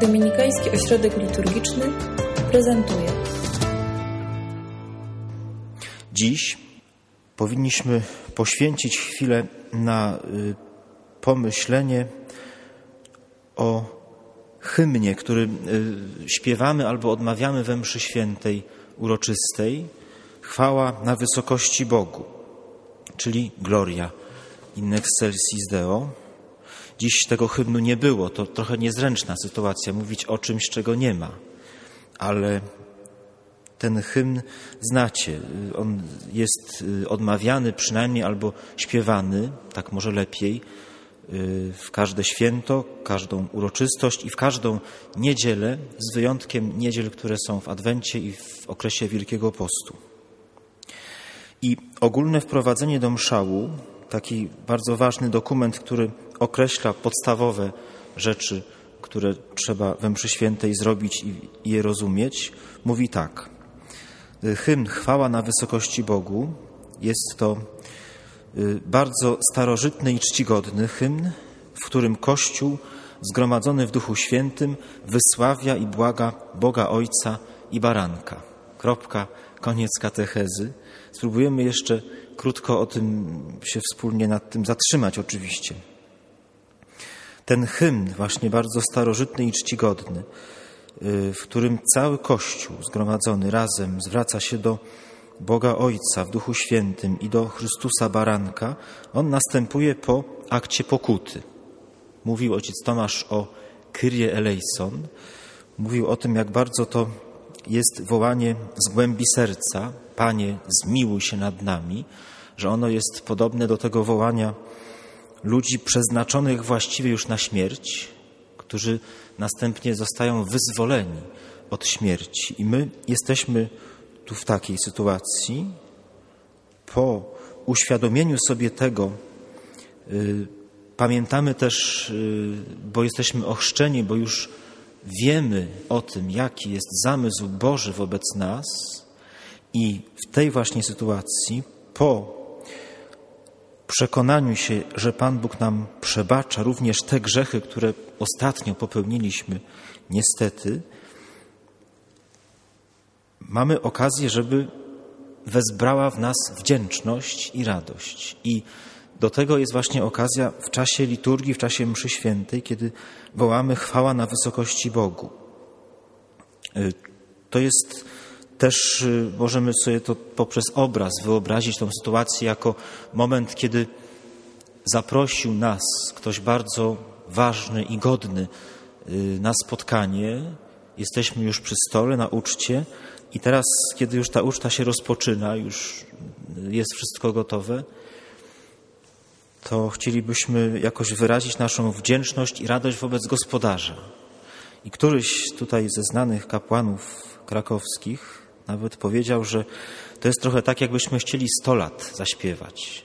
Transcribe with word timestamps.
Dominikański 0.00 0.70
Ośrodek 0.70 1.16
Liturgiczny 1.16 1.92
prezentuje. 2.50 3.12
Dziś 6.12 6.58
powinniśmy 7.36 8.02
poświęcić 8.34 8.98
chwilę 8.98 9.46
na 9.72 10.18
y, 10.18 10.54
pomyślenie 11.20 12.06
o 13.56 13.84
hymnie, 14.60 15.14
który 15.14 15.42
y, 15.42 15.48
śpiewamy 16.28 16.88
albo 16.88 17.12
odmawiamy 17.12 17.64
we 17.64 17.76
mszy 17.76 18.00
świętej 18.00 18.62
uroczystej. 18.98 19.86
Chwała 20.40 21.00
na 21.04 21.16
wysokości 21.16 21.86
Bogu, 21.86 22.24
czyli 23.16 23.50
Gloria 23.58 24.10
in 24.76 24.94
excelsis 24.94 25.68
Deo. 25.70 26.27
Dziś 26.98 27.26
tego 27.28 27.48
hymnu 27.48 27.78
nie 27.78 27.96
było. 27.96 28.30
To 28.30 28.46
trochę 28.46 28.78
niezręczna 28.78 29.34
sytuacja, 29.42 29.92
mówić 29.92 30.24
o 30.24 30.38
czymś, 30.38 30.62
czego 30.70 30.94
nie 30.94 31.14
ma. 31.14 31.30
Ale 32.18 32.60
ten 33.78 34.02
hymn 34.02 34.42
znacie. 34.80 35.40
On 35.76 36.02
jest 36.32 36.84
y, 37.02 37.08
odmawiany 37.08 37.72
przynajmniej 37.72 38.24
albo 38.24 38.52
śpiewany, 38.76 39.50
tak 39.72 39.92
może 39.92 40.12
lepiej, 40.12 40.60
y, 41.32 41.72
w 41.78 41.90
każde 41.90 42.24
święto, 42.24 42.84
każdą 43.04 43.46
uroczystość 43.52 44.24
i 44.24 44.30
w 44.30 44.36
każdą 44.36 44.80
niedzielę, 45.16 45.78
z 45.98 46.14
wyjątkiem 46.14 46.78
niedziel, 46.78 47.10
które 47.10 47.36
są 47.46 47.60
w 47.60 47.68
Adwencie 47.68 48.18
i 48.18 48.32
w 48.32 48.64
okresie 48.66 49.08
Wielkiego 49.08 49.52
Postu. 49.52 49.96
I 51.62 51.76
ogólne 52.00 52.40
wprowadzenie 52.40 53.00
do 53.00 53.10
mszału, 53.10 53.70
taki 54.10 54.48
bardzo 54.66 54.96
ważny 54.96 55.30
dokument, 55.30 55.78
który 55.78 56.10
określa 56.40 56.92
podstawowe 56.92 57.72
rzeczy, 58.16 58.62
które 59.02 59.34
trzeba 59.54 59.94
we 59.94 60.10
mszy 60.10 60.28
świętej 60.28 60.74
zrobić 60.74 61.24
i 61.24 61.48
je 61.70 61.82
rozumieć, 61.82 62.52
mówi 62.84 63.08
tak. 63.08 63.50
Hymn 64.56 64.86
Chwała 64.86 65.28
na 65.28 65.42
wysokości 65.42 66.04
Bogu 66.04 66.52
jest 67.00 67.34
to 67.36 67.56
y, 68.58 68.80
bardzo 68.86 69.38
starożytny 69.52 70.12
i 70.12 70.18
czcigodny 70.18 70.88
hymn, 70.88 71.30
w 71.82 71.86
którym 71.86 72.16
Kościół 72.16 72.78
zgromadzony 73.22 73.86
w 73.86 73.90
Duchu 73.90 74.16
Świętym 74.16 74.76
wysławia 75.06 75.76
i 75.76 75.86
błaga 75.86 76.32
Boga 76.54 76.88
Ojca 76.88 77.38
i 77.70 77.80
Baranka. 77.80 78.42
Kropka, 78.78 79.26
koniec 79.60 79.90
katechezy. 80.00 80.72
Spróbujemy 81.12 81.62
jeszcze 81.62 82.02
krótko 82.38 82.80
o 82.80 82.86
tym 82.86 83.42
się 83.64 83.80
wspólnie 83.80 84.28
nad 84.28 84.50
tym 84.50 84.66
zatrzymać 84.66 85.18
oczywiście. 85.18 85.74
Ten 87.44 87.66
hymn, 87.66 88.08
właśnie 88.16 88.50
bardzo 88.50 88.80
starożytny 88.80 89.44
i 89.44 89.52
czcigodny, 89.52 90.22
y, 91.02 91.32
w 91.32 91.42
którym 91.42 91.78
cały 91.94 92.18
Kościół 92.18 92.76
zgromadzony 92.82 93.50
razem 93.50 94.00
zwraca 94.00 94.40
się 94.40 94.58
do 94.58 94.78
Boga 95.40 95.74
Ojca 95.76 96.24
w 96.24 96.30
Duchu 96.30 96.54
Świętym 96.54 97.20
i 97.20 97.28
do 97.28 97.48
Chrystusa 97.48 98.08
Baranka, 98.08 98.76
on 99.14 99.30
następuje 99.30 99.94
po 99.94 100.24
akcie 100.50 100.84
pokuty. 100.84 101.42
Mówił 102.24 102.54
ojciec 102.54 102.74
Tomasz 102.84 103.26
o 103.30 103.46
Kyrie 103.92 104.32
eleison, 104.32 105.08
mówił 105.78 106.06
o 106.06 106.16
tym, 106.16 106.34
jak 106.34 106.50
bardzo 106.50 106.86
to 106.86 107.06
jest 107.68 108.02
wołanie 108.08 108.54
z 108.76 108.92
głębi 108.94 109.24
serca, 109.34 109.92
Panie, 110.16 110.58
zmiłuj 110.68 111.20
się 111.20 111.36
nad 111.36 111.62
nami, 111.62 112.04
że 112.56 112.70
ono 112.70 112.88
jest 112.88 113.20
podobne 113.26 113.66
do 113.66 113.76
tego 113.76 114.04
wołania 114.04 114.54
ludzi 115.44 115.78
przeznaczonych 115.78 116.64
właściwie 116.64 117.10
już 117.10 117.28
na 117.28 117.38
śmierć, 117.38 118.08
którzy 118.56 119.00
następnie 119.38 119.94
zostają 119.94 120.44
wyzwoleni 120.44 121.20
od 121.70 121.86
śmierci. 121.86 122.54
I 122.58 122.64
my 122.64 122.88
jesteśmy 123.08 123.68
tu 124.24 124.34
w 124.34 124.44
takiej 124.44 124.76
sytuacji. 124.84 125.66
Po 126.94 127.34
uświadomieniu 127.66 128.36
sobie 128.48 128.70
tego, 128.70 129.10
y, 130.12 130.46
pamiętamy 130.96 131.54
też, 131.54 132.10
y, 132.10 132.56
bo 132.92 133.04
jesteśmy 133.04 133.46
ochrzczeni, 133.46 134.04
bo 134.04 134.14
już 134.14 134.48
wiemy 135.04 135.68
o 135.88 136.02
tym, 136.02 136.30
jaki 136.30 136.70
jest 136.70 137.02
zamysł 137.02 137.48
Boży 137.48 137.92
wobec 137.92 138.22
nas, 138.36 138.66
i 139.74 140.00
w 140.28 140.32
tej 140.32 140.50
właśnie 140.50 140.82
sytuacji, 140.82 141.62
po 141.94 142.38
przekonaniu 143.86 144.56
się, 144.56 144.82
że 144.96 145.12
Pan 145.12 145.38
Bóg 145.38 145.60
nam 145.60 145.86
przebacza 146.00 146.62
również 146.62 147.02
te 147.02 147.20
grzechy, 147.20 147.60
które 147.60 147.94
ostatnio 148.18 148.74
popełniliśmy, 148.74 149.60
niestety, 150.10 150.82
mamy 153.40 153.82
okazję, 153.82 154.30
żeby 154.30 154.68
wezbrała 155.46 156.10
w 156.10 156.18
nas 156.18 156.36
wdzięczność 156.58 157.50
i 157.54 157.64
radość. 157.64 158.36
I 158.44 158.62
do 159.20 159.30
tego 159.30 159.58
jest 159.58 159.72
właśnie 159.72 160.04
okazja 160.04 160.52
w 160.60 160.70
czasie 160.70 161.06
liturgii, 161.06 161.54
w 161.54 161.58
czasie 161.58 161.86
mszy 161.86 162.08
świętej, 162.08 162.62
kiedy 162.62 162.92
wołamy 163.34 163.76
chwała 163.76 164.14
na 164.14 164.26
wysokości 164.26 164.90
Bogu. 164.90 165.30
Y, 166.76 166.92
to 167.50 167.58
jest 167.58 168.04
też 168.58 169.02
y, 169.02 169.30
możemy 169.38 169.72
sobie 169.84 170.00
to 170.00 170.14
poprzez 170.14 170.64
obraz 170.74 171.12
wyobrazić 171.24 171.78
tą 171.78 171.88
sytuację 171.98 172.46
jako 172.46 172.74
moment, 173.14 173.54
kiedy 173.54 173.86
zaprosił 174.84 175.54
nas 175.54 175.82
ktoś 176.14 176.40
bardzo 176.40 176.96
ważny 177.28 177.82
i 177.82 177.98
godny 177.98 178.46
y, 179.08 179.12
na 179.40 179.52
spotkanie. 179.64 180.42
Jesteśmy 180.98 181.44
już 181.44 181.60
przy 181.60 181.74
stole 181.88 182.16
na 182.16 182.28
uczcie 182.28 182.84
i 183.34 183.40
teraz, 183.40 183.64
kiedy 183.96 184.16
już 184.16 184.30
ta 184.30 184.42
uczta 184.42 184.70
się 184.70 184.84
rozpoczyna, 184.84 185.56
już 185.56 186.06
jest 186.70 186.94
wszystko 186.94 187.32
gotowe, 187.32 187.84
to 189.64 189.88
chcielibyśmy 189.88 190.80
jakoś 190.82 191.14
wyrazić 191.14 191.58
naszą 191.58 191.92
wdzięczność 191.92 192.60
i 192.60 192.66
radość 192.66 192.98
wobec 192.98 193.26
gospodarza. 193.26 193.94
I 194.84 194.90
któryś 194.90 195.52
tutaj 195.58 195.86
ze 195.90 196.02
znanych 196.02 196.46
kapłanów 196.46 197.24
krakowskich 197.46 198.42
nawet 198.66 198.96
powiedział, 198.96 199.44
że 199.44 199.64
to 200.20 200.28
jest 200.28 200.42
trochę 200.42 200.62
tak, 200.62 200.80
jakbyśmy 200.80 201.18
chcieli 201.18 201.46
100 201.62 201.74
lat 201.74 202.12
zaśpiewać. 202.14 203.04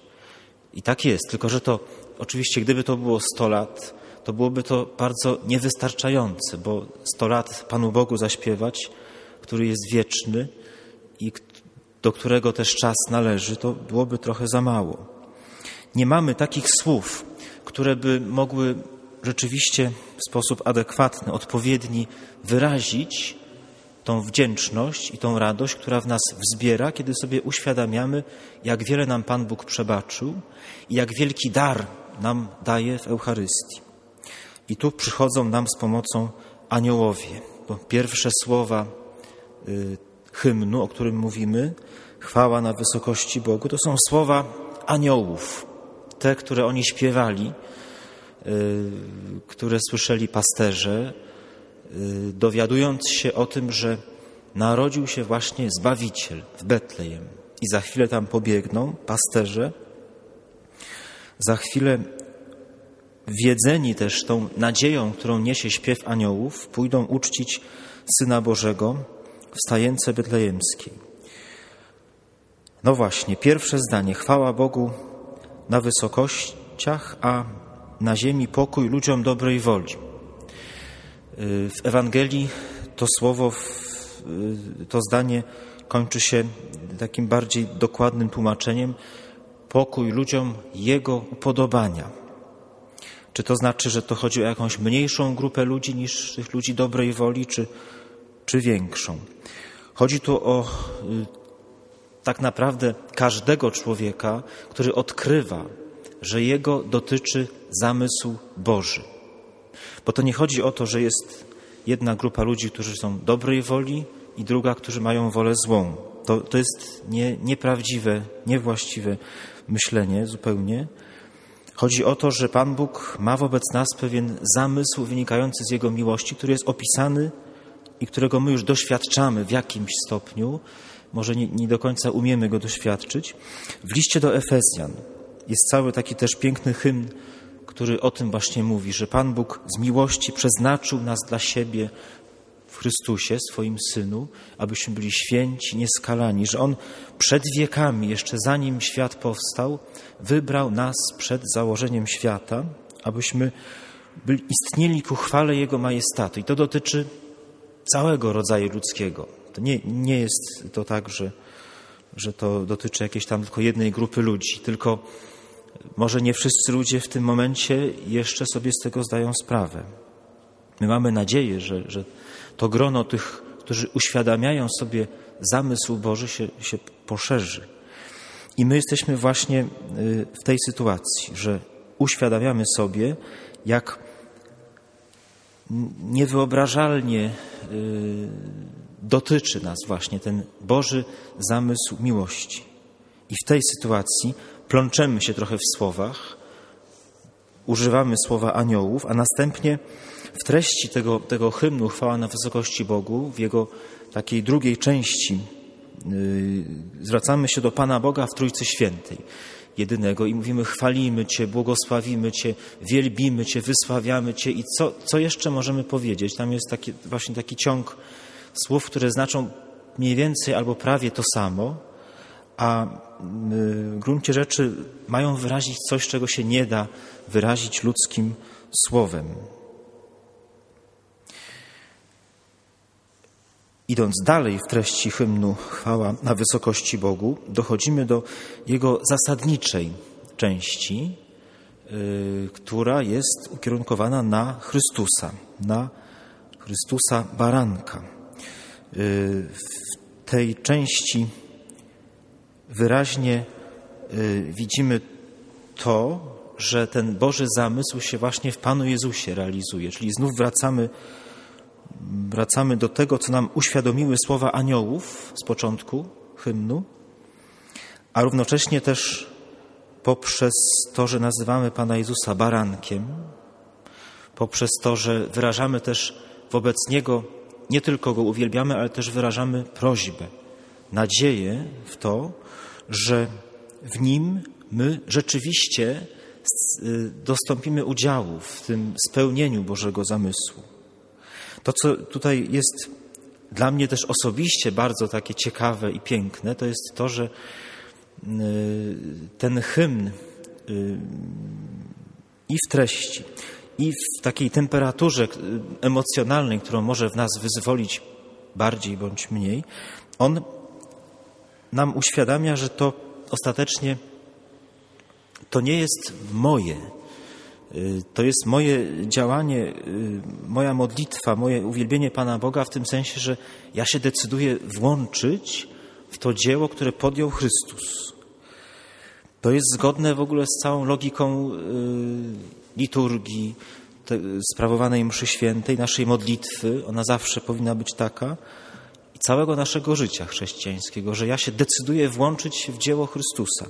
I 0.73 0.81
tak 0.81 1.05
jest, 1.05 1.23
tylko 1.29 1.49
że 1.49 1.61
to 1.61 1.79
oczywiście, 2.19 2.61
gdyby 2.61 2.83
to 2.83 2.97
było 2.97 3.19
100 3.19 3.49
lat, 3.49 3.93
to 4.23 4.33
byłoby 4.33 4.63
to 4.63 4.89
bardzo 4.97 5.37
niewystarczające, 5.47 6.57
bo 6.57 6.85
100 7.15 7.27
lat 7.27 7.65
Panu 7.69 7.91
Bogu 7.91 8.17
zaśpiewać, 8.17 8.89
który 9.41 9.67
jest 9.67 9.91
wieczny 9.91 10.47
i 11.19 11.31
do 12.01 12.11
którego 12.11 12.53
też 12.53 12.75
czas 12.75 12.95
należy, 13.09 13.55
to 13.55 13.71
byłoby 13.71 14.17
trochę 14.17 14.47
za 14.47 14.61
mało. 14.61 15.12
Nie 15.95 16.05
mamy 16.05 16.35
takich 16.35 16.65
słów, 16.81 17.25
które 17.65 17.95
by 17.95 18.21
mogły 18.21 18.75
rzeczywiście 19.23 19.91
w 20.17 20.29
sposób 20.29 20.61
adekwatny, 20.65 21.33
odpowiedni 21.33 22.07
wyrazić 22.43 23.37
tą 24.03 24.21
wdzięczność 24.21 25.11
i 25.11 25.17
tą 25.17 25.39
radość, 25.39 25.75
która 25.75 26.01
w 26.01 26.07
nas 26.07 26.21
wzbiera, 26.39 26.91
kiedy 26.91 27.13
sobie 27.21 27.41
uświadamiamy, 27.41 28.23
jak 28.63 28.83
wiele 28.83 29.05
nam 29.05 29.23
Pan 29.23 29.45
Bóg 29.45 29.65
przebaczył 29.65 30.33
i 30.89 30.95
jak 30.95 31.13
wielki 31.13 31.51
dar 31.51 31.85
nam 32.21 32.47
daje 32.63 32.99
w 32.99 33.07
Eucharystii. 33.07 33.81
I 34.69 34.75
tu 34.75 34.91
przychodzą 34.91 35.43
nam 35.43 35.65
z 35.67 35.79
pomocą 35.79 36.29
aniołowie, 36.69 37.41
bo 37.67 37.75
pierwsze 37.75 38.29
słowa 38.43 38.85
y, 39.67 39.97
hymnu, 40.33 40.81
o 40.81 40.87
którym 40.87 41.17
mówimy, 41.17 41.73
chwała 42.19 42.61
na 42.61 42.73
wysokości 42.73 43.41
Bogu, 43.41 43.69
to 43.69 43.77
są 43.85 43.95
słowa 44.09 44.45
aniołów, 44.85 45.72
te, 46.23 46.35
które 46.35 46.65
oni 46.65 46.83
śpiewali, 46.85 47.51
y, 48.47 48.51
które 49.47 49.77
słyszeli 49.89 50.27
pasterze, 50.27 51.13
Y, 51.95 52.33
dowiadując 52.33 53.09
się 53.09 53.33
o 53.33 53.45
tym, 53.45 53.71
że 53.71 53.97
narodził 54.55 55.07
się 55.07 55.23
właśnie 55.23 55.69
Zbawiciel 55.79 56.41
w 56.57 56.63
Betlejem. 56.63 57.27
I 57.61 57.67
za 57.71 57.81
chwilę 57.81 58.07
tam 58.07 58.27
pobiegną 58.27 58.93
pasterze. 58.93 59.71
Za 61.39 61.55
chwilę 61.55 61.97
wiedzeni 63.27 63.95
też 63.95 64.23
tą 64.23 64.49
nadzieją, 64.57 65.11
którą 65.11 65.39
niesie 65.39 65.71
śpiew 65.71 65.97
aniołów, 66.05 66.67
pójdą 66.67 67.05
uczcić 67.05 67.61
Syna 68.17 68.41
Bożego 68.41 68.95
w 69.51 69.57
stajence 69.67 70.13
betlejemskiej. 70.13 70.93
No 72.83 72.95
właśnie, 72.95 73.35
pierwsze 73.35 73.79
zdanie. 73.79 74.13
Chwała 74.13 74.53
Bogu 74.53 74.91
na 75.69 75.81
wysokościach, 75.81 77.15
a 77.21 77.43
na 78.01 78.15
ziemi 78.15 78.47
pokój 78.47 78.89
ludziom 78.89 79.23
dobrej 79.23 79.59
woli. 79.59 79.95
W 81.37 81.79
Ewangelii 81.83 82.49
to 82.95 83.05
słowo, 83.19 83.51
to 84.89 84.99
zdanie 85.01 85.43
kończy 85.87 86.19
się 86.19 86.43
takim 86.99 87.27
bardziej 87.27 87.65
dokładnym 87.65 88.29
tłumaczeniem 88.29 88.93
pokój 89.69 90.11
ludziom 90.11 90.53
Jego 90.75 91.15
upodobania. 91.31 92.09
Czy 93.33 93.43
to 93.43 93.55
znaczy, 93.55 93.89
że 93.89 94.01
to 94.01 94.15
chodzi 94.15 94.43
o 94.43 94.47
jakąś 94.47 94.79
mniejszą 94.79 95.35
grupę 95.35 95.65
ludzi 95.65 95.95
niż 95.95 96.35
tych 96.35 96.53
ludzi 96.53 96.73
dobrej 96.73 97.13
woli, 97.13 97.45
czy, 97.45 97.67
czy 98.45 98.59
większą? 98.59 99.19
Chodzi 99.93 100.19
tu 100.19 100.47
o 100.47 100.61
y, 100.61 101.42
tak 102.23 102.41
naprawdę 102.41 102.93
każdego 103.15 103.71
człowieka, 103.71 104.43
który 104.69 104.95
odkrywa, 104.95 105.65
że 106.21 106.41
jego 106.41 106.83
dotyczy 106.83 107.47
zamysł 107.81 108.35
Boży. 108.57 109.01
Bo 110.05 110.11
to 110.11 110.21
nie 110.21 110.33
chodzi 110.33 110.63
o 110.63 110.71
to, 110.71 110.85
że 110.85 111.01
jest 111.01 111.45
jedna 111.87 112.15
grupa 112.15 112.43
ludzi, 112.43 112.71
którzy 112.71 112.95
są 112.95 113.19
dobrej 113.19 113.61
woli 113.61 114.05
i 114.37 114.43
druga, 114.43 114.75
którzy 114.75 115.01
mają 115.01 115.29
wolę 115.29 115.53
złą. 115.65 115.95
To, 116.25 116.41
to 116.41 116.57
jest 116.57 117.03
nie, 117.09 117.37
nieprawdziwe, 117.37 118.21
niewłaściwe 118.47 119.17
myślenie 119.67 120.27
zupełnie. 120.27 120.87
Chodzi 121.75 122.05
o 122.05 122.15
to, 122.15 122.31
że 122.31 122.49
Pan 122.49 122.75
Bóg 122.75 123.17
ma 123.19 123.37
wobec 123.37 123.63
nas 123.73 123.87
pewien 123.99 124.37
zamysł 124.55 125.05
wynikający 125.05 125.63
z 125.69 125.71
Jego 125.71 125.91
miłości, 125.91 126.35
który 126.35 126.53
jest 126.53 126.69
opisany 126.69 127.31
i 127.99 128.07
którego 128.07 128.39
my 128.39 128.51
już 128.51 128.63
doświadczamy 128.63 129.45
w 129.45 129.51
jakimś 129.51 129.91
stopniu, 130.07 130.59
może 131.13 131.35
nie, 131.35 131.47
nie 131.47 131.67
do 131.67 131.79
końca 131.79 132.11
umiemy 132.11 132.49
go 132.49 132.59
doświadczyć. 132.59 133.35
W 133.83 133.95
liście 133.95 134.19
do 134.19 134.35
Efezjan 134.35 134.91
jest 135.47 135.69
cały 135.71 135.91
taki 135.91 136.15
też 136.15 136.35
piękny 136.35 136.73
hymn, 136.73 137.07
który 137.65 138.01
o 138.01 138.11
tym 138.11 138.31
właśnie 138.31 138.63
mówi, 138.63 138.93
że 138.93 139.07
Pan 139.07 139.33
Bóg 139.33 139.59
z 139.75 139.79
miłości 139.79 140.31
przeznaczył 140.31 141.01
nas 141.01 141.19
dla 141.29 141.39
siebie 141.39 141.89
w 142.67 142.77
Chrystusie, 142.77 143.37
swoim 143.51 143.77
Synu, 143.93 144.27
abyśmy 144.57 144.93
byli 144.93 145.11
święci, 145.11 145.77
nieskalani, 145.77 146.47
że 146.47 146.59
On 146.59 146.75
przed 147.17 147.43
wiekami, 147.57 148.09
jeszcze 148.09 148.37
zanim 148.45 148.81
świat 148.81 149.15
powstał, 149.15 149.79
wybrał 150.19 150.71
nas 150.71 150.95
przed 151.17 151.41
założeniem 151.53 152.07
świata, 152.07 152.63
abyśmy 153.03 153.51
istnieli 154.49 155.01
ku 155.01 155.15
chwale 155.15 155.55
Jego 155.55 155.77
majestatu. 155.77 156.39
I 156.39 156.43
to 156.43 156.55
dotyczy 156.55 157.05
całego 157.85 158.33
rodzaju 158.33 158.69
ludzkiego. 158.73 159.42
Nie, 159.61 159.79
nie 159.85 160.19
jest 160.19 160.63
to 160.71 160.83
tak, 160.83 161.09
że, 161.09 161.31
że 162.15 162.33
to 162.33 162.65
dotyczy 162.65 163.03
jakiejś 163.03 163.25
tam 163.25 163.43
tylko 163.43 163.61
jednej 163.61 163.91
grupy 163.91 164.21
ludzi, 164.21 164.59
tylko 164.59 165.03
może 165.97 166.21
nie 166.21 166.33
wszyscy 166.33 166.71
ludzie 166.71 166.99
w 166.99 167.07
tym 167.07 167.23
momencie 167.23 167.93
jeszcze 168.07 168.45
sobie 168.53 168.71
z 168.71 168.83
tego 168.83 169.03
zdają 169.03 169.31
sprawę. 169.43 169.83
My 170.79 170.87
mamy 170.87 171.11
nadzieję, 171.11 171.61
że, 171.61 171.83
że 171.87 172.03
to 172.57 172.69
grono 172.69 173.03
tych, 173.03 173.41
którzy 173.59 173.87
uświadamiają 173.93 174.67
sobie 174.79 175.07
zamysł 175.39 175.97
Boży, 175.97 176.27
się, 176.27 176.47
się 176.59 176.77
poszerzy. 177.07 177.61
I 178.57 178.65
my 178.65 178.75
jesteśmy 178.75 179.17
właśnie 179.17 179.61
y, 179.97 180.25
w 180.41 180.43
tej 180.43 180.57
sytuacji, 180.65 181.35
że 181.35 181.59
uświadamiamy 181.97 182.63
sobie, 182.77 183.15
jak 183.65 183.99
niewyobrażalnie 185.99 187.31
y, 187.71 188.27
dotyczy 189.03 189.63
nas 189.63 189.77
właśnie 189.87 190.19
ten 190.19 190.43
Boży 190.61 191.03
zamysł 191.39 191.97
miłości. 191.99 192.63
I 193.29 193.35
w 193.43 193.47
tej 193.47 193.59
sytuacji 193.75 194.33
plączemy 194.67 195.21
się 195.21 195.33
trochę 195.33 195.57
w 195.57 195.77
słowach, 195.77 196.37
używamy 197.65 198.15
słowa 198.25 198.53
aniołów, 198.53 199.05
a 199.05 199.13
następnie 199.13 199.79
w 200.41 200.43
treści 200.43 200.89
tego, 200.89 201.19
tego 201.19 201.51
hymnu 201.51 201.87
Chwała 201.87 202.17
na 202.17 202.27
wysokości 202.27 202.85
Bogu, 202.85 203.31
w 203.31 203.39
jego 203.39 203.67
takiej 204.13 204.43
drugiej 204.43 204.77
części, 204.77 205.39
yy, 206.05 206.63
zwracamy 207.01 207.47
się 207.47 207.61
do 207.61 207.71
Pana 207.71 207.99
Boga 207.99 208.27
w 208.27 208.37
Trójcy 208.37 208.65
Świętej, 208.65 209.17
jedynego 209.77 210.25
i 210.25 210.35
mówimy 210.35 210.65
chwalimy 210.65 211.25
Cię, 211.25 211.47
błogosławimy 211.47 212.31
Cię, 212.31 212.55
wielbimy 212.81 213.45
Cię, 213.45 213.61
wysławiamy 213.61 214.33
Cię 214.33 214.51
i 214.51 214.63
co, 214.77 214.93
co 215.05 215.19
jeszcze 215.19 215.51
możemy 215.51 215.83
powiedzieć? 215.83 216.35
Tam 216.35 216.53
jest 216.53 216.69
taki, 216.69 216.93
właśnie 217.05 217.35
taki 217.35 217.55
ciąg 217.55 217.97
słów, 218.53 218.85
które 218.85 219.11
znaczą 219.11 219.49
mniej 219.97 220.15
więcej 220.15 220.53
albo 220.53 220.75
prawie 220.75 221.11
to 221.11 221.23
samo, 221.33 221.75
a 222.57 222.87
w 223.19 223.99
gruncie 223.99 224.33
rzeczy 224.33 224.71
mają 225.07 225.35
wyrazić 225.35 225.77
coś, 225.89 226.07
czego 226.07 226.27
się 226.27 226.43
nie 226.43 226.65
da 226.65 226.87
wyrazić 227.27 227.83
ludzkim 227.83 228.33
słowem. 228.87 229.25
Idąc 233.87 234.13
dalej 234.23 234.59
w 234.59 234.69
treści 234.69 235.11
hymnu 235.11 235.55
Chwała 235.69 236.15
na 236.23 236.35
wysokości 236.35 236.97
Bogu, 236.97 237.37
dochodzimy 237.47 238.05
do 238.05 238.23
jego 238.67 239.01
zasadniczej 239.09 239.91
części, 240.37 241.17
yy, 241.91 242.49
która 242.53 243.01
jest 243.01 243.49
ukierunkowana 243.51 244.23
na 244.23 244.59
Chrystusa, 244.59 245.31
na 245.59 245.89
Chrystusa 246.59 247.23
Baranka. 247.37 248.12
W 248.93 250.25
tej 250.25 250.55
części 250.55 251.27
wyraźnie 252.69 253.45
yy, 254.13 254.53
widzimy 254.57 255.01
to, 255.75 256.19
że 256.57 256.87
ten 256.87 257.15
Boży 257.15 257.45
zamysł 257.55 257.99
się 257.99 258.17
właśnie 258.17 258.51
w 258.51 258.57
Panu 258.57 258.85
Jezusie 258.85 259.35
realizuje, 259.35 259.91
czyli 259.91 260.11
znów 260.17 260.31
wracamy 260.37 260.89
wracamy 262.29 262.77
do 262.77 262.89
tego, 262.89 263.17
co 263.17 263.31
nam 263.31 263.49
uświadomiły 263.53 264.15
słowa 264.25 264.51
aniołów 264.51 265.33
z 265.35 265.43
początku 265.43 266.05
hymnu, 266.35 266.83
a 268.13 268.21
równocześnie 268.21 268.81
też 268.81 269.27
poprzez 270.03 270.53
to, 270.93 271.07
że 271.07 271.19
nazywamy 271.19 271.71
Pana 271.71 271.97
Jezusa 271.97 272.35
barankiem, 272.35 273.07
poprzez 274.35 274.69
to, 274.81 274.95
że 274.95 275.27
wyrażamy 275.27 275.81
też 275.81 276.23
wobec 276.51 276.75
Niego, 276.89 277.23
nie 277.69 277.81
tylko 277.81 278.13
Go 278.13 278.21
uwielbiamy, 278.21 278.75
ale 278.75 278.89
też 278.89 279.11
wyrażamy 279.11 279.63
prośbę, 279.63 280.27
nadzieję 280.91 281.65
w 281.85 281.97
to, 281.97 282.31
że 282.89 283.27
w 283.81 284.01
Nim 284.01 284.41
my 284.71 284.99
rzeczywiście 285.07 286.07
y, 286.83 287.11
dostąpimy 287.25 287.85
udziału 287.85 288.39
w 288.39 288.61
tym 288.61 288.93
spełnieniu 289.09 289.63
Bożego 289.63 290.05
zamysłu. 290.05 290.63
To, 291.63 291.73
co 291.73 291.95
tutaj 291.95 292.47
jest 292.51 292.89
dla 293.51 293.71
mnie 293.71 293.87
też 293.87 294.05
osobiście 294.05 294.71
bardzo 294.71 295.07
takie 295.07 295.35
ciekawe 295.35 295.91
i 295.91 295.99
piękne, 295.99 296.55
to 296.55 296.65
jest 296.65 296.91
to, 296.95 297.09
że 297.09 297.23
y, 297.23 298.95
ten 299.37 299.61
hymn 299.61 300.07
y, 300.07 300.11
i 302.49 302.55
w 302.67 302.69
treści, 302.69 303.23
i 303.77 303.91
w 303.91 304.21
takiej 304.21 304.49
temperaturze 304.51 305.23
y, 305.23 305.27
emocjonalnej, 305.81 306.59
którą 306.59 306.81
może 306.81 307.09
w 307.09 307.15
nas 307.15 307.29
wyzwolić 307.41 308.01
bardziej 308.55 308.97
bądź 308.97 309.31
mniej, 309.31 309.63
on 310.19 310.41
nam 311.73 311.97
uświadamia, 311.97 312.55
że 312.55 312.69
to 312.69 312.93
ostatecznie 313.31 313.97
to 315.49 315.61
nie 315.61 315.79
jest 315.79 316.13
moje, 316.31 316.75
to 318.13 318.23
jest 318.23 318.45
moje 318.45 318.87
działanie, 319.07 319.73
y, 319.87 320.21
moja 320.47 320.73
modlitwa, 320.73 321.35
moje 321.35 321.67
uwielbienie 321.67 322.11
Pana 322.11 322.39
Boga 322.39 322.63
w 322.63 322.69
tym 322.69 322.85
sensie, 322.85 323.19
że 323.19 323.37
ja 323.75 323.85
się 323.85 323.99
decyduję 323.99 324.57
włączyć 324.79 325.67
w 326.09 326.17
to 326.17 326.33
dzieło, 326.33 326.69
które 326.69 326.91
podjął 326.91 327.29
Chrystus. 327.29 328.13
To 329.41 329.51
jest 329.51 329.73
zgodne 329.73 330.15
w 330.15 330.21
ogóle 330.21 330.45
z 330.45 330.61
całą 330.63 330.85
logiką 330.85 331.51
liturgii, 332.77 333.55
sprawowanej 334.53 335.05
mszy 335.05 335.27
świętej, 335.27 335.77
naszej 335.77 336.07
modlitwy. 336.07 336.85
Ona 336.87 337.03
zawsze 337.03 337.41
powinna 337.41 337.75
być 337.75 337.93
taka. 337.93 338.37
I 339.15 339.19
całego 339.19 339.55
naszego 339.55 339.95
życia 339.95 340.25
chrześcijańskiego, 340.25 341.15
że 341.15 341.27
ja 341.27 341.37
się 341.37 341.51
decyduję 341.51 342.09
włączyć 342.09 342.71
w 342.73 342.77
dzieło 342.77 343.05
Chrystusa. 343.05 343.65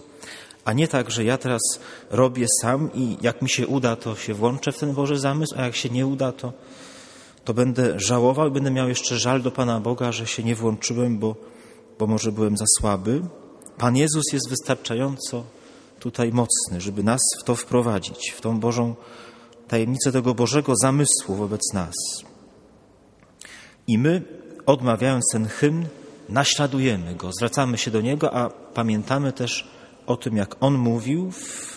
A 0.66 0.74
nie 0.74 0.88
tak, 0.88 1.12
że 1.12 1.24
ja 1.24 1.38
teraz 1.38 1.62
robię 2.10 2.46
sam 2.62 2.90
i 2.94 3.18
jak 3.22 3.42
mi 3.42 3.50
się 3.50 3.68
uda, 3.68 3.96
to 3.96 4.16
się 4.16 4.34
włączę 4.34 4.72
w 4.72 4.78
ten 4.78 4.94
Boży 4.94 5.20
zamysł, 5.20 5.56
a 5.58 5.66
jak 5.66 5.76
się 5.76 5.90
nie 5.90 6.08
uda, 6.08 6.32
to, 6.32 6.54
to 7.46 7.54
będę 7.54 8.00
żałował 8.00 8.48
i 8.48 8.52
będę 8.52 8.72
miał 8.72 8.90
jeszcze 8.90 9.20
żal 9.20 9.42
do 9.42 9.52
Pana 9.52 9.80
Boga, 9.80 10.12
że 10.12 10.28
się 10.28 10.44
nie 10.44 10.56
włączyłem, 10.56 11.18
bo, 11.18 11.36
bo 12.00 12.08
może 12.08 12.32
byłem 12.32 12.58
za 12.58 12.66
słaby. 12.80 13.22
Pan 13.78 13.96
Jezus 13.96 14.24
jest 14.34 14.50
wystarczająco 14.50 15.44
tutaj 16.04 16.32
mocny, 16.32 16.82
żeby 16.82 17.04
nas 17.04 17.22
w 17.40 17.44
to 17.44 17.56
wprowadzić, 17.56 18.34
w 18.36 18.42
tą 18.42 18.60
Bożą 18.60 18.96
tajemnicę 19.68 20.12
tego 20.12 20.34
Bożego 20.34 20.74
zamysłu 20.82 21.36
wobec 21.36 21.62
nas. 21.74 21.96
I 23.88 23.98
my, 23.98 24.22
odmawiając 24.66 25.24
ten 25.32 25.46
hymn, 25.46 25.86
naśladujemy 26.30 27.16
go, 27.16 27.32
zwracamy 27.38 27.78
się 27.78 27.92
do 27.92 28.02
niego, 28.02 28.34
a 28.34 28.50
pamiętamy 28.50 29.34
też 29.34 29.68
o 30.06 30.18
tym, 30.18 30.38
jak 30.38 30.64
on 30.64 30.78
mówił 30.78 31.32
w, 31.32 31.74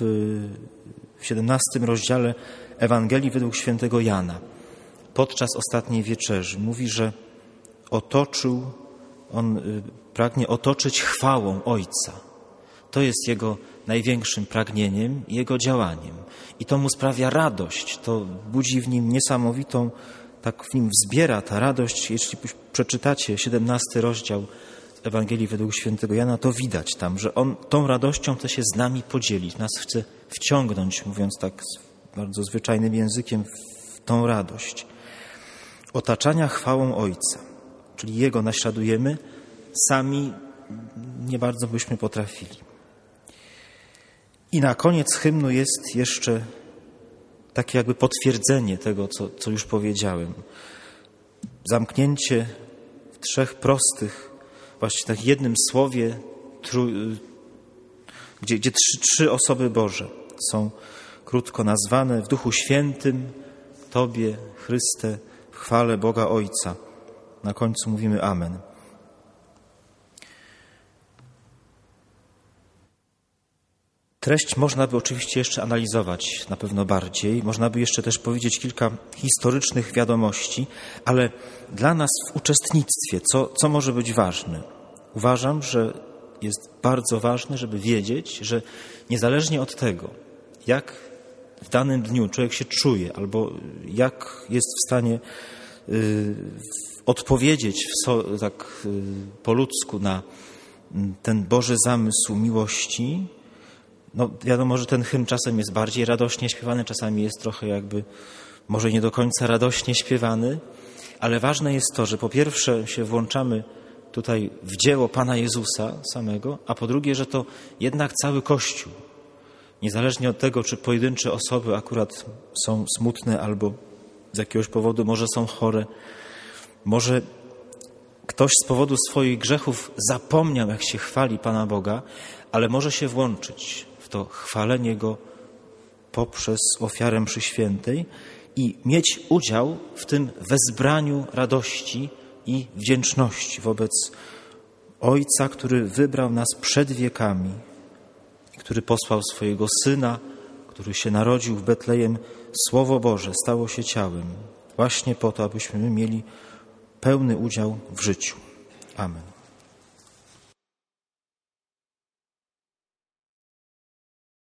w 1.19 1.27
17 1.27 1.63
rozdziale 1.81 2.35
Ewangelii 2.79 3.31
według 3.31 3.57
świętego 3.57 4.01
Jana 4.01 4.41
podczas 5.15 5.51
ostatniej 5.57 6.03
wieczerzy. 6.03 6.59
Mówi, 6.59 6.89
że 6.89 7.13
otoczył, 7.91 8.71
on 9.33 9.59
y, 9.59 9.83
pragnie 10.15 10.49
otoczyć 10.49 11.03
chwałą 11.03 11.65
Ojca. 11.65 12.13
To 12.91 13.01
jest 13.01 13.29
jego 13.29 13.57
największym 13.87 14.47
pragnieniem 14.47 15.23
i 15.29 15.35
jego 15.35 15.59
działaniem. 15.59 16.15
I 16.61 16.65
to 16.65 16.79
mu 16.79 16.89
sprawia 16.89 17.31
radość, 17.31 17.99
to 17.99 18.21
budzi 18.53 18.81
w 18.81 18.89
nim 18.89 19.09
niesamowitą, 19.09 19.91
tak 20.43 20.65
w 20.65 20.75
nim 20.75 20.91
wzbiera 20.91 21.43
ta 21.43 21.61
radość. 21.61 22.11
Jeśli 22.11 22.39
przeczytacie 22.73 23.39
17 23.39 24.01
rozdział 24.01 24.47
Ewangelii 25.07 25.47
według 25.47 25.75
świętego 25.75 26.15
Jana, 26.15 26.39
to 26.39 26.53
widać 26.53 26.95
tam, 26.95 27.19
że 27.19 27.35
on 27.35 27.57
tą 27.69 27.87
radością 27.87 28.35
chce 28.35 28.49
się 28.49 28.63
z 28.75 28.77
nami 28.77 29.03
podzielić, 29.03 29.59
nas 29.59 29.71
chce 29.81 30.05
wciągnąć, 30.29 31.07
mówiąc 31.07 31.39
tak 31.41 31.63
bardzo 32.17 32.43
zwyczajnym 32.43 32.95
językiem, 32.95 33.45
w 33.45 34.01
tą 34.01 34.27
radość. 34.27 34.87
Otaczania 35.93 36.49
chwałą 36.49 36.97
Ojca, 36.97 37.39
czyli 37.97 38.17
Jego 38.17 38.43
naśladujemy, 38.43 39.19
sami 39.89 40.33
nie 41.27 41.39
bardzo 41.39 41.67
byśmy 41.67 41.97
potrafili. 41.97 42.66
I 44.53 44.61
na 44.61 44.75
koniec 44.75 45.15
hymnu 45.15 45.51
jest 45.51 45.95
jeszcze 45.95 46.45
takie 47.55 47.79
jakby 47.79 47.95
potwierdzenie 47.95 48.79
tego, 48.79 49.09
co, 49.09 49.29
co 49.39 49.51
już 49.51 49.65
powiedziałem. 49.65 50.35
Zamknięcie 51.71 52.47
w 53.13 53.19
trzech 53.19 53.55
prostych, 53.55 54.31
właśnie 54.81 55.07
tak 55.07 55.25
jednym 55.25 55.55
słowie, 55.71 56.19
tru, 56.63 56.87
gdzie, 58.43 58.59
gdzie 58.59 58.71
trzy, 58.71 59.01
trzy 59.01 59.33
osoby 59.33 59.71
Boże 59.71 60.09
są 60.51 60.71
krótko 61.25 61.65
nazwane 61.65 62.23
w 62.23 62.29
Duchu 62.29 62.53
Świętym, 62.53 63.33
Tobie, 63.91 64.37
Chryste, 64.57 65.19
w 65.51 65.57
chwale 65.57 65.99
Boga 65.99 66.27
Ojca. 66.27 66.75
Na 67.45 67.55
końcu 67.55 67.91
mówimy 67.91 68.23
Amen. 68.23 68.59
Treść 74.27 74.57
można 74.57 74.87
by 74.87 74.97
oczywiście 74.97 75.41
jeszcze 75.41 75.63
analizować 75.63 76.49
na 76.49 76.57
pewno 76.57 76.85
bardziej, 76.85 77.43
można 77.43 77.71
by 77.71 77.81
jeszcze 77.81 78.03
też 78.03 78.19
powiedzieć 78.19 78.59
kilka 78.59 78.91
historycznych 79.17 79.93
wiadomości, 79.93 80.67
ale 81.05 81.31
dla 81.73 81.95
nas 81.95 82.11
w 82.29 82.37
uczestnictwie, 82.37 83.21
co, 83.33 83.47
co 83.47 83.69
może 83.69 83.93
być 83.93 84.13
ważne? 84.13 84.63
Uważam, 85.15 85.63
że 85.63 85.93
jest 86.43 86.71
bardzo 86.83 87.21
ważne, 87.21 87.59
żeby 87.59 87.79
wiedzieć, 87.79 88.39
że 88.39 88.63
niezależnie 89.11 89.63
od 89.63 89.77
tego, 89.77 90.11
jak 90.67 90.93
w 91.63 91.69
danym 91.69 92.03
dniu 92.03 92.29
człowiek 92.29 92.53
się 92.53 92.65
czuje, 92.65 93.17
albo 93.17 93.53
jak 93.95 94.47
jest 94.51 94.69
w 94.77 94.89
stanie 94.89 95.21
y, 95.89 96.35
odpowiedzieć 97.07 97.87
so, 98.05 98.25
tak 98.41 98.87
y, 98.87 99.03
po 99.43 99.53
ludzku 99.53 99.99
na 99.99 100.23
mm, 100.95 101.15
ten 101.23 101.45
Boży 101.45 101.75
zamysł 101.85 102.35
miłości, 102.35 103.37
no 104.17 104.31
wiadomo, 104.45 104.79
że 104.79 104.87
ten 104.87 105.03
hymn 105.03 105.27
czasem 105.27 105.59
jest 105.59 105.73
bardziej 105.73 106.05
radośnie 106.05 106.49
śpiewany, 106.49 106.85
czasami 106.85 107.23
jest 107.23 107.41
trochę 107.41 107.69
jakby 107.69 108.05
może 108.69 108.91
nie 108.91 109.01
do 109.01 109.11
końca 109.11 109.47
radośnie 109.47 109.95
śpiewany, 109.95 110.59
ale 111.21 111.41
ważne 111.41 111.75
jest 111.75 111.95
to, 111.95 112.07
że 112.07 112.19
po 112.19 112.29
pierwsze 112.29 112.87
się 112.87 113.05
włączamy 113.05 113.65
tutaj 114.13 114.51
w 114.63 114.77
dzieło 114.77 115.09
Pana 115.09 115.37
Jezusa 115.37 115.93
samego, 116.13 116.59
a 116.67 116.75
po 116.75 116.87
drugie, 116.87 117.15
że 117.15 117.27
to 117.27 117.45
jednak 117.81 118.13
cały 118.23 118.43
Kościół, 118.43 118.93
niezależnie 119.83 120.31
od 120.31 120.39
tego, 120.39 120.65
czy 120.65 120.77
pojedyncze 120.77 121.33
osoby 121.33 121.77
akurat 121.77 122.25
są 122.65 122.85
smutne 122.99 123.41
albo 123.41 123.73
z 124.33 124.39
jakiegoś 124.39 124.69
powodu 124.69 125.05
może 125.05 125.27
są 125.35 125.47
chore, 125.47 125.87
może 126.85 127.23
ktoś 128.27 128.51
z 128.65 128.67
powodu 128.67 128.97
swoich 129.11 129.39
grzechów 129.39 129.91
zapomniał, 130.09 130.69
jak 130.69 130.85
się 130.85 130.99
chwali 130.99 131.39
Pana 131.39 131.67
Boga, 131.67 132.03
ale 132.53 132.69
może 132.69 132.93
się 132.93 133.09
włączyć 133.09 133.87
to 134.17 134.25
chwalenie 134.25 134.97
Go 134.97 135.17
poprzez 136.13 136.61
ofiarę 136.81 137.25
przy 137.25 137.41
świętej 137.41 138.07
i 138.57 138.79
mieć 138.85 139.21
udział 139.29 139.77
w 139.95 140.07
tym 140.07 140.31
wezbraniu 140.51 141.27
radości 141.33 142.09
i 142.47 142.67
wdzięczności 142.77 143.61
wobec 143.61 143.91
Ojca, 145.01 145.49
który 145.49 145.85
wybrał 145.85 146.31
nas 146.31 146.49
przed 146.61 146.93
wiekami, 146.93 147.51
który 148.59 148.83
posłał 148.83 149.21
swojego 149.33 149.67
Syna, 149.85 150.19
który 150.69 150.95
się 150.95 151.11
narodził 151.11 151.57
w 151.57 151.63
Betlejem. 151.63 152.19
Słowo 152.69 153.01
Boże 153.01 153.33
stało 153.45 153.69
się 153.69 153.85
ciałem 153.85 154.25
właśnie 154.77 155.15
po 155.15 155.33
to, 155.33 155.45
abyśmy 155.45 155.81
my 155.81 155.91
mieli 155.91 156.23
pełny 157.01 157.37
udział 157.37 157.79
w 157.93 158.01
życiu. 158.01 158.37
Amen. 158.97 159.36